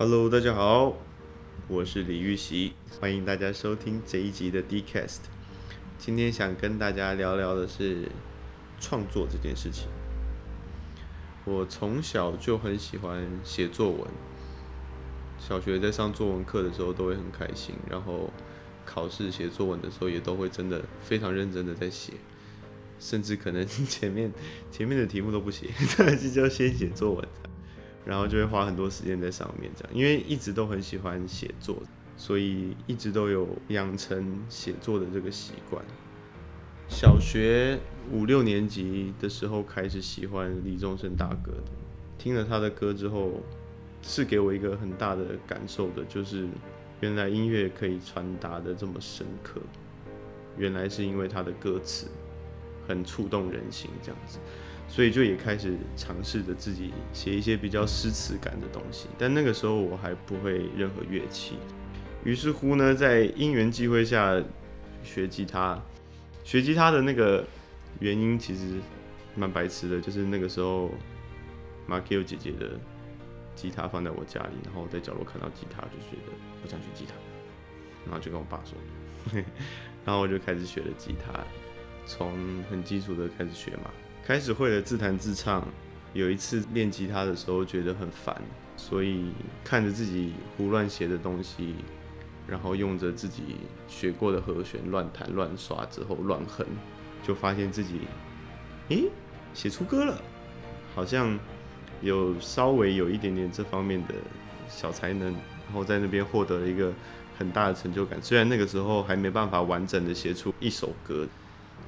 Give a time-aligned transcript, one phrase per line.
[0.00, 0.96] Hello，大家好，
[1.66, 5.22] 我是李玉玺，欢迎大家收听这一集的 D-Cast。
[5.98, 8.08] 今天想跟大家聊聊的是
[8.78, 9.88] 创作这件事情。
[11.44, 14.06] 我从小就很喜欢写作文，
[15.36, 18.32] 小学在上作文课的时候都会很开心，然后
[18.86, 22.12] 考试写作文的时候也都会真的非常认真的在写，
[23.00, 24.32] 甚至可能前面
[24.70, 25.66] 前面的题目都不写，
[25.98, 27.28] 但是就先写作文。
[28.04, 31.82] 然后就会花很多时间在上面，这样，因为一直都很喜欢写作，
[32.16, 35.84] 所以一直都有养成写作的这个习惯。
[36.88, 37.78] 小学
[38.10, 41.72] 五六年级的时候开始喜欢李宗盛大哥的，
[42.16, 43.42] 听了他的歌之后，
[44.00, 46.48] 是给我一个很大的感受的，就是
[47.00, 49.60] 原来音乐可以传达的这么深刻，
[50.56, 52.06] 原来是因为他的歌词
[52.86, 54.38] 很触动人心，这样子。
[54.88, 61.56] 所以就也开始尝试着自己写一些比较诗词感的东西，但那个时候我还不会任何乐器。
[62.24, 64.42] 于是乎呢，在因缘际会下
[65.04, 65.80] 学吉他，
[66.42, 67.46] 学吉他的那个
[68.00, 68.80] 原因其实
[69.36, 70.90] 蛮白痴的，就是那个时候
[71.86, 72.72] 马奎欧姐姐的
[73.54, 76.32] 吉他放在我家里，然后我在角落看到吉他，就觉得
[76.62, 77.14] 我想学吉他，
[78.04, 78.76] 然后就跟我爸说，
[80.04, 81.32] 然后我就开始学了吉他，
[82.08, 82.32] 从
[82.70, 83.90] 很基础的开始学嘛。
[84.24, 85.66] 开始会了自弹自唱，
[86.12, 88.34] 有一次练吉他的时候觉得很烦，
[88.76, 89.30] 所以
[89.62, 91.74] 看着自己胡乱写的东西，
[92.46, 96.66] 然后用着自己学过的和弦乱弹乱刷之后乱哼，
[97.22, 98.00] 就发现自己，
[98.90, 99.08] 咦，
[99.54, 100.20] 写出歌了，
[100.94, 101.38] 好像
[102.02, 104.14] 有稍微有一点点这方面的
[104.68, 106.92] 小才能，然后在那边获得了一个
[107.38, 108.20] 很大的成就感。
[108.22, 111.26] 虽然那个时候还没办法完整的写出一首歌。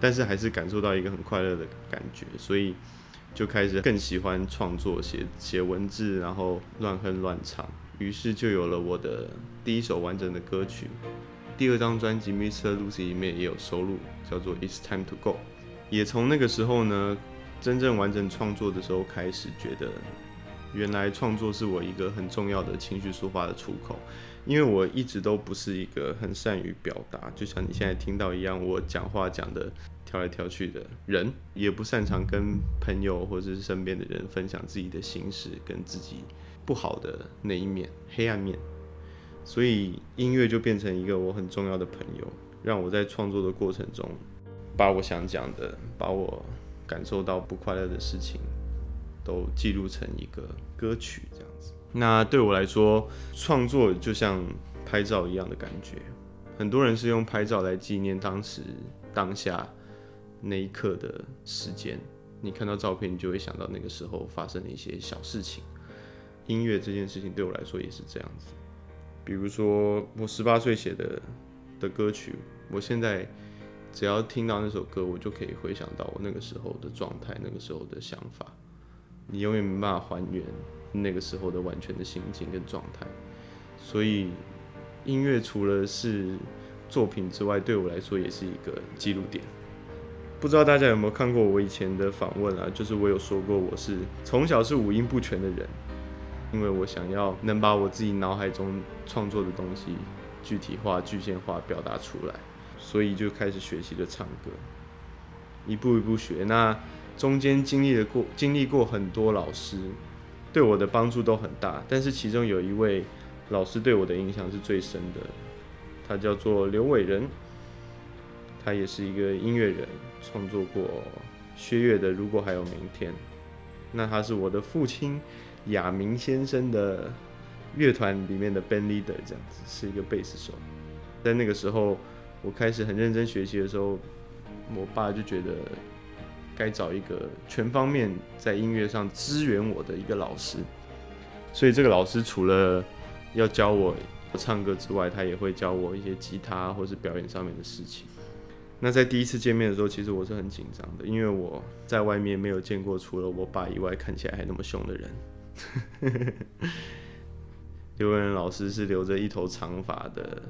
[0.00, 2.74] 但是还是感受到一个很快乐的感觉，所以
[3.34, 9.28] 就开始更喜欢创作，写写文字，然后乱哼乱唱，于是就有了我的
[9.62, 10.86] 第一首完整的歌曲。
[11.58, 12.76] 第二张专辑《Mr.
[12.76, 13.98] Lucy》里面也有收录，
[14.30, 15.30] 叫做《It's Time to Go》。
[15.90, 17.16] 也从那个时候呢，
[17.60, 19.90] 真正完整创作的时候开始，觉得
[20.74, 23.98] 原来创作是我一个很重要的情绪抒发的出口。
[24.46, 29.70] 因为我一直都不是一个很善于表达，就像你现在听到一样，我讲话讲的
[30.06, 36.24] 跳来跳去的人，也不擅长跟朋友或者是身边的人分享自己的心事，跟自己
[36.64, 38.58] 不好的那一面、黑暗面，
[39.44, 42.26] 所以音乐就变成一个我很重要的朋友，
[42.62, 44.08] 让我在创作的过程中，
[44.74, 46.42] 把我想讲的，把我
[46.86, 48.40] 感受到不快乐的事情，
[49.30, 50.42] 都记录成一个
[50.76, 51.72] 歌曲，这样子。
[51.92, 54.42] 那对我来说，创作就像
[54.84, 55.98] 拍照一样的感觉。
[56.58, 58.62] 很多人是用拍照来纪念当时
[59.14, 59.66] 当下
[60.40, 61.96] 那一刻的时间。
[62.40, 65.62] 你看到照片，你就会想到那个时候发生的一些小事情。
[66.48, 68.48] 音乐这件事情对我来说也是这样子。
[69.24, 71.22] 比如说，我十八岁写的
[71.78, 72.34] 的歌曲，
[72.72, 73.28] 我现在
[73.92, 78.46] 只要听到那首歌，我就可以回想到我那个时候的状态，那个时候的想法。
[79.30, 80.42] 你永远没办法还原。
[80.92, 83.06] 那个时候的完全的心情跟状态，
[83.78, 84.30] 所以
[85.04, 86.34] 音乐除了是
[86.88, 89.44] 作品之外，对我来说也是一个记录点。
[90.40, 92.68] 不知道大家有没有看过我以前的访问啊？
[92.74, 95.68] 就是我有说过，我是从小是五音不全的人，
[96.52, 99.94] 因为我想要能把我自己脑海中创作的东西
[100.42, 102.34] 具体化、具象化表达出来，
[102.78, 104.50] 所以就开始学习了唱歌，
[105.68, 106.42] 一步一步学。
[106.48, 106.76] 那
[107.20, 109.76] 中间经历了过经历过很多老师。
[110.54, 113.04] 对我的帮助都很大，但是其中有一位
[113.50, 115.20] 老师对我的影响是最深的，
[116.08, 117.28] 他叫做刘伟仁，
[118.64, 119.86] 他也是一个音乐人，
[120.22, 120.82] 创作过
[121.54, 123.12] 薛岳的《如果还有明天》，
[123.92, 125.20] 那他是我的父亲
[125.66, 127.12] 亚明先生的
[127.76, 130.54] 乐团里面的 band leader，这样子是一个贝斯手。
[131.22, 131.96] 在那个时候，
[132.42, 133.96] 我开始很认真学习的时候，
[134.74, 135.52] 我爸就觉得。
[136.60, 140.58] 该找一个全方面在音乐上支援我的一个老师，
[141.54, 142.84] 所以这个老师除了
[143.32, 143.96] 要教我
[144.34, 148.06] 唱歌之外，他也会教我一些吉他或是表演上面的事情。
[148.78, 155.10] 那在第一次见面的时候，其实我是很紧张的，因为我在外面没有见过除了我爸以外看起来还那么凶的人。
[157.96, 160.42] 刘文老师是留着一头长发的，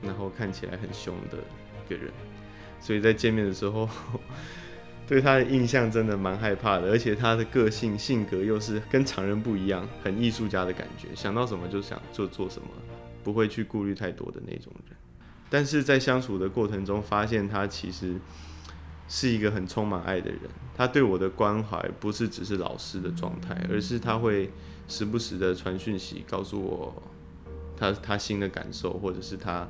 [0.00, 1.36] 然后看起来很凶的
[1.84, 2.10] 一个人，
[2.80, 3.86] 所以在见面的时候。
[5.10, 12.68] 对他的印象真的蛮害怕的，而且他的个性性格又是跟常人不一样，很艺术家的感觉，想到什么就想做做什么，
[13.24, 14.96] 不会去顾虑太多的那种人。
[15.48, 18.20] 但是在相处的过程中，发现他其实
[19.08, 20.42] 是一个很充满爱的人。
[20.76, 24.52] 他对我的关怀不是只是老师的状态，而是他会
[24.86, 27.02] 时不时的传讯息告诉我
[27.76, 29.68] 他他新的感受，或者是他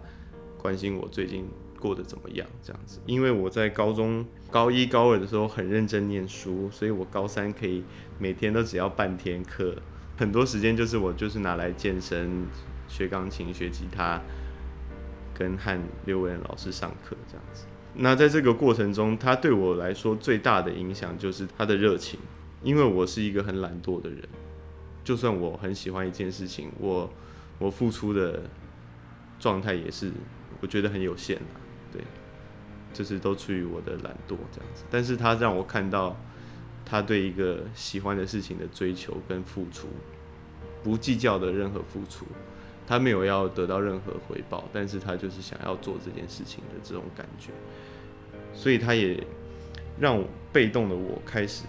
[0.59, 1.49] 关心我最近
[1.81, 3.01] 过得怎么样这样子。
[3.07, 7.83] 因为我在高中高一高二的时候很认真念书，所以我高三可以
[8.19, 9.75] 每天都只要半天课，
[10.17, 12.47] 很多时间就是我就是拿来健身、
[12.87, 14.21] 学钢琴、学吉他，
[15.35, 17.65] 跟和刘文老师上课这样子。
[17.95, 22.21] 那在这个过程中，他对我来说最大的影响就是他的热情，
[22.63, 24.23] 因为我是一个很懒惰的人，
[25.03, 27.13] 就算我很喜欢一件事情，我
[27.59, 28.45] 我付出的
[29.41, 30.13] 状态也是
[30.61, 31.60] 我觉得很有限啊，
[31.93, 32.03] 对，
[32.93, 34.85] 就是都出于我的懒惰这样子。
[34.91, 36.17] 但是他让我看到
[36.85, 39.89] 他对一个喜欢的事情的追求跟付出，
[40.83, 42.27] 不计较的任何付出。
[42.87, 47.51] 他没有要得到任何回报，但是他就是想要做这件事情的这种感觉，
[48.53, 49.25] 所以他也
[50.01, 51.67] 让我被动的我开始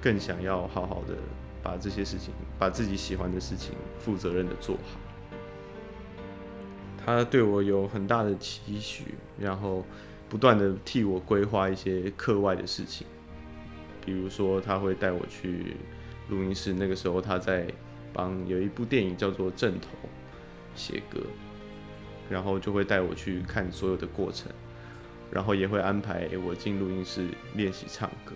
[0.00, 1.16] 更想要好好的
[1.64, 5.00] 把这些事情，把自己喜欢的事情负责任的做好。
[7.06, 9.82] 他对我有很大的期许，然后
[10.28, 13.06] 不断的替我规划一些课外的事情，
[14.04, 15.76] 比如说他会带我去
[16.28, 17.66] 录音室，那个时候他在
[18.12, 19.88] 帮有一部电影叫做《阵头》。
[20.78, 21.18] 写歌，
[22.28, 24.52] 然后就会带我去看所有的过程，
[25.30, 28.34] 然后也会安排我进录音室练习唱歌。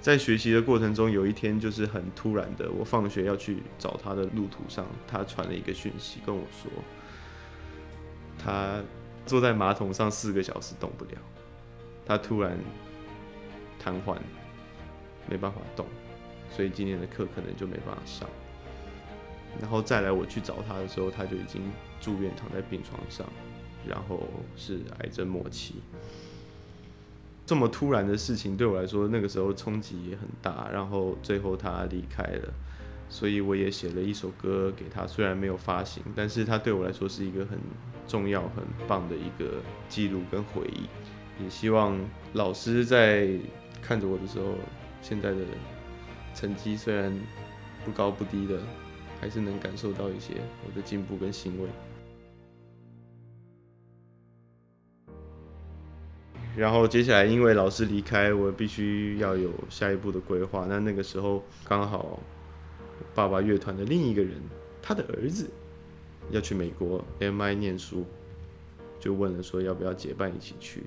[0.00, 6.70] 在学习的过程中，有一天就是很突然的，我放学要去找他的路途上，他传了一个讯息跟我说，
[8.46, 8.80] 他
[9.26, 11.18] 坐在马桶上四个小时动不了，
[12.06, 12.56] 他突然
[13.76, 14.16] 瘫痪，
[15.28, 15.84] 没办法动，
[16.48, 18.28] 所以今天的课可能就没办法上。
[19.60, 21.60] 然后再来我去找他的时候，他就已经
[22.00, 23.26] 住院躺在病床上，
[23.84, 25.82] 然后是癌症末期。
[27.44, 30.68] 这么突然的事情对我来说，那个时候冲击也很大。
[30.72, 32.54] 然后最后他离开了，
[33.08, 37.58] 所以我也写了一首歌给他，虽然没有发行，但是他对我来说是一个很
[38.06, 41.42] 重要、很棒的一个记录跟回忆。
[41.42, 41.98] 也希望
[42.32, 43.28] 老师在
[43.82, 44.54] 看着我的时候，
[45.02, 45.38] 现在的
[46.34, 47.12] 成绩虽然
[47.84, 48.60] 不高不低的。
[49.18, 50.34] 还是能感受到一些
[50.66, 51.66] 我的进步跟欣慰。
[56.54, 60.66] 然后接下来，因为老师离开，我必须要有下一步的规划。
[60.68, 62.20] 那那个时候刚好，
[63.14, 64.40] 爸爸乐团的另一个人，
[64.82, 65.48] 他的儿子
[66.30, 68.04] 要去美国 MI 念书，
[69.00, 70.82] 就问了说要不要结伴一起去。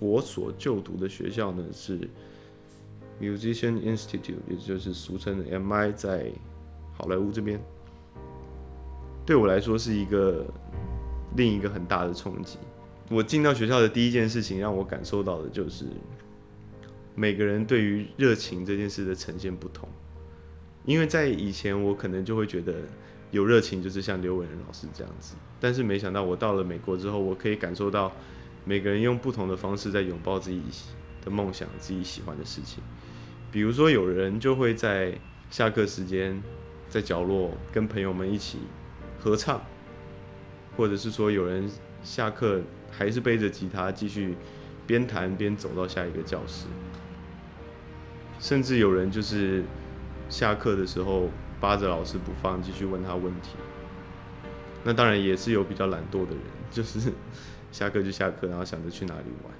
[0.00, 2.08] 我所就读的学校呢是
[3.20, 6.32] Musician Institute，也就是俗称的 MI，在。
[7.00, 7.64] 好莱坞这边
[9.24, 10.44] 对我来说是一个
[11.36, 12.58] 另一个很大的冲击。
[13.08, 15.84] 我进到学校的第一件事情，让我感受到的就是
[17.14, 19.88] 每个人对于热情这件事的呈现不同。
[20.84, 22.74] 因为在以前，我可能就会觉得
[23.30, 28.12] 有热情就是像刘伟仁老师这样子，但是没想到我到了美国之后，我可以感受到
[28.64, 30.62] 每个人用不同的方式在拥抱自己
[31.24, 32.82] 的梦想、自己喜欢的事情。
[33.50, 35.18] 比如说，有人就会在
[35.50, 36.42] 下课时间。
[36.90, 38.60] 在角落跟朋友们一起
[39.20, 39.60] 合唱，
[40.74, 41.70] 或者是说有人
[42.02, 44.34] 下课还是背着吉他继续
[44.86, 46.64] 边弹边走到下一个教室，
[48.40, 49.62] 甚至有人就是
[50.28, 51.28] 下课的时候
[51.60, 53.56] 扒着老师不放，继续问他问题。
[54.84, 57.12] 那当然也是有比较懒惰的人， 就是
[57.72, 59.52] 下课就下课，然后想着去哪里玩。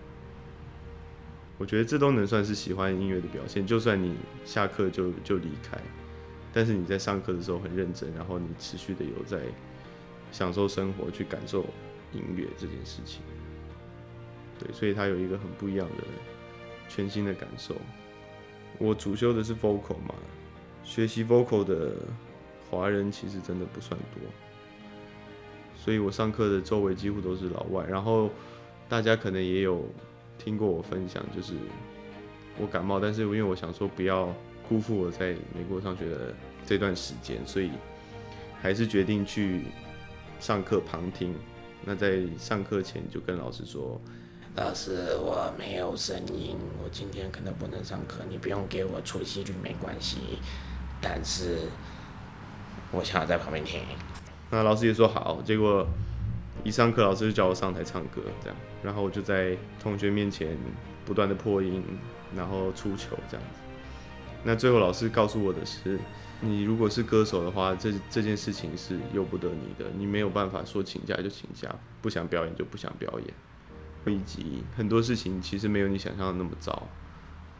[1.58, 5.76] 我觉得这都能算是喜欢音乐的表现，就算你下课就就离开。
[6.52, 9.40] 但是你在上课的时候很认真，然后你持续的有在
[10.30, 11.62] 享受生活，去感受
[12.12, 13.22] 音乐这件事情。
[14.58, 16.04] 对，所以他有一个很不一样的
[16.88, 17.74] 全新的感受。
[18.78, 20.14] 我主修的是 vocal 嘛，
[20.88, 21.92] 学习 vocal 的
[22.70, 24.22] 华人其实真的不算多，
[25.76, 27.84] 所以我上课的周围几乎都是老外。
[27.86, 28.30] 然后
[28.88, 29.84] 大家可能也有
[30.38, 31.52] 听过我分享，就是
[32.58, 34.34] 我感冒，但是因为我想说不要。
[34.68, 36.34] 辜负我在美国上学的
[36.66, 37.70] 这段时间，所以
[38.60, 39.62] 还是决定去
[40.38, 41.34] 上课旁听。
[41.86, 43.98] 那在上课前就跟老师说
[44.56, 46.54] ：“老师，我没有声音，
[46.84, 50.18] 我今天可能不能上课，你不用给我出席率没关系。
[51.00, 51.60] 但是
[52.90, 53.80] 我想要在旁边听。”
[54.50, 55.40] 那老师也说好。
[55.44, 55.86] 结果
[56.64, 60.56] 一上课，老师就叫我上台唱歌，这样，然后我就在同学面前
[61.04, 61.82] 不断的破音，
[62.34, 63.60] 然后出糗这样子。
[64.44, 65.98] 那最后老师告诉我的是，
[66.40, 71.68] 你如果是歌手的话，这这件事情是由不得你的，你没有办法说请假就请假，
[72.00, 73.34] 不想表演就不想表演。
[74.06, 76.88] 以及很多事情其实没有你想象的那么糟。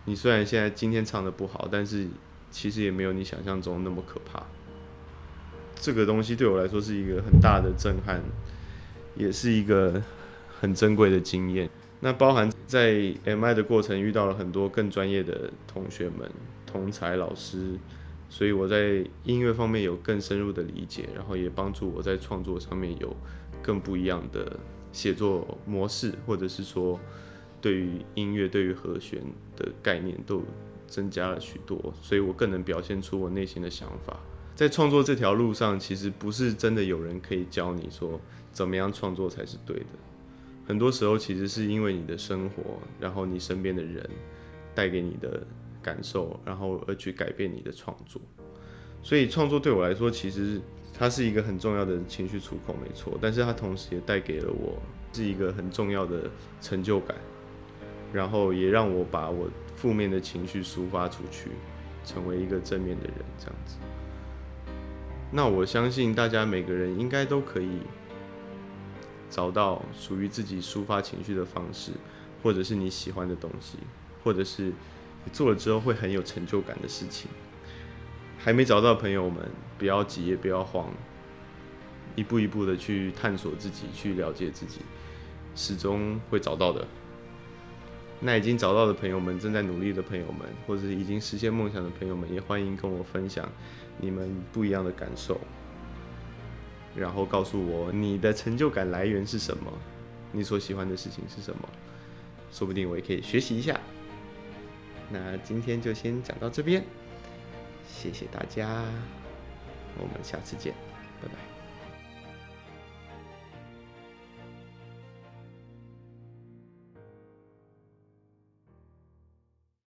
[0.07, 2.09] 你虽然现在今天唱的不好，但是
[2.51, 4.43] 其实也没有你想象中那么可怕。
[5.75, 8.21] 这个东西对我来说是一个很大的震撼，
[9.17, 10.03] 也是一个
[10.61, 11.71] 很珍贵的经验。
[12.01, 16.31] 那包含在 MI 的过程遇到了很多更专业的同学们、
[16.67, 17.77] 同才老师，
[18.29, 23.17] 所以我在音乐方面有更深入的理解，然后也帮助我在创作上面有
[23.63, 24.59] 更不一样的
[24.93, 26.99] 写作模式，或者是说
[27.61, 29.21] 对于音乐、对于和弦
[29.57, 30.43] 的概念都
[30.89, 34.19] 增加了许多，所以我更能表现出我内心的想法。
[34.57, 39.87] 在创作这条路上，其实不是真的有人可以教你说怎么样创作才是对的。
[40.67, 42.63] 很多时候，其实是因为你的生活，
[42.99, 44.11] 然后你身边的人
[44.75, 45.47] 带给你的
[45.81, 48.21] 感受，然后而去改变你的创作。
[49.01, 50.61] 所以，创作对我来说，其实
[50.93, 53.17] 它是一个很重要的情绪出口，没错。
[53.23, 54.77] 但是，它同时也带给了我
[55.13, 56.29] 是一个很重要的
[56.61, 57.17] 成就感，
[58.13, 59.49] 然后也让我把我
[59.81, 61.51] 负面的情绪抒发出去，
[62.05, 63.77] 成为一个正面的人，这样子。
[65.31, 67.81] 那我相信大家每个人应该都可以。
[69.31, 71.93] 找到属于自己抒发情绪的方式，
[72.43, 73.77] 或者是你喜欢的东西，
[74.25, 77.31] 或者是你做了之后会很有成就感的事情。
[78.39, 80.91] 还没找到朋友们，不要急，也不要慌，
[82.17, 84.81] 一步一步的去探索自己，去了解自己，
[85.55, 86.89] 始终会找到的。
[88.21, 93.49] 那已经找到的朋友们，正在努力的朋友们，或者是已经实现梦想的朋友们，也欢迎跟我分享
[93.99, 95.41] 你们不一样的感受。
[96.97, 99.73] 然后告诉我你的成就感来源是什么，
[100.33, 101.69] 你所喜欢的事情是什么，
[102.51, 103.79] 说不定我也可以学习一下。
[105.11, 106.83] 那今天就先讲到这边，
[107.87, 108.85] 谢谢大家，
[109.97, 110.88] 我们下次见。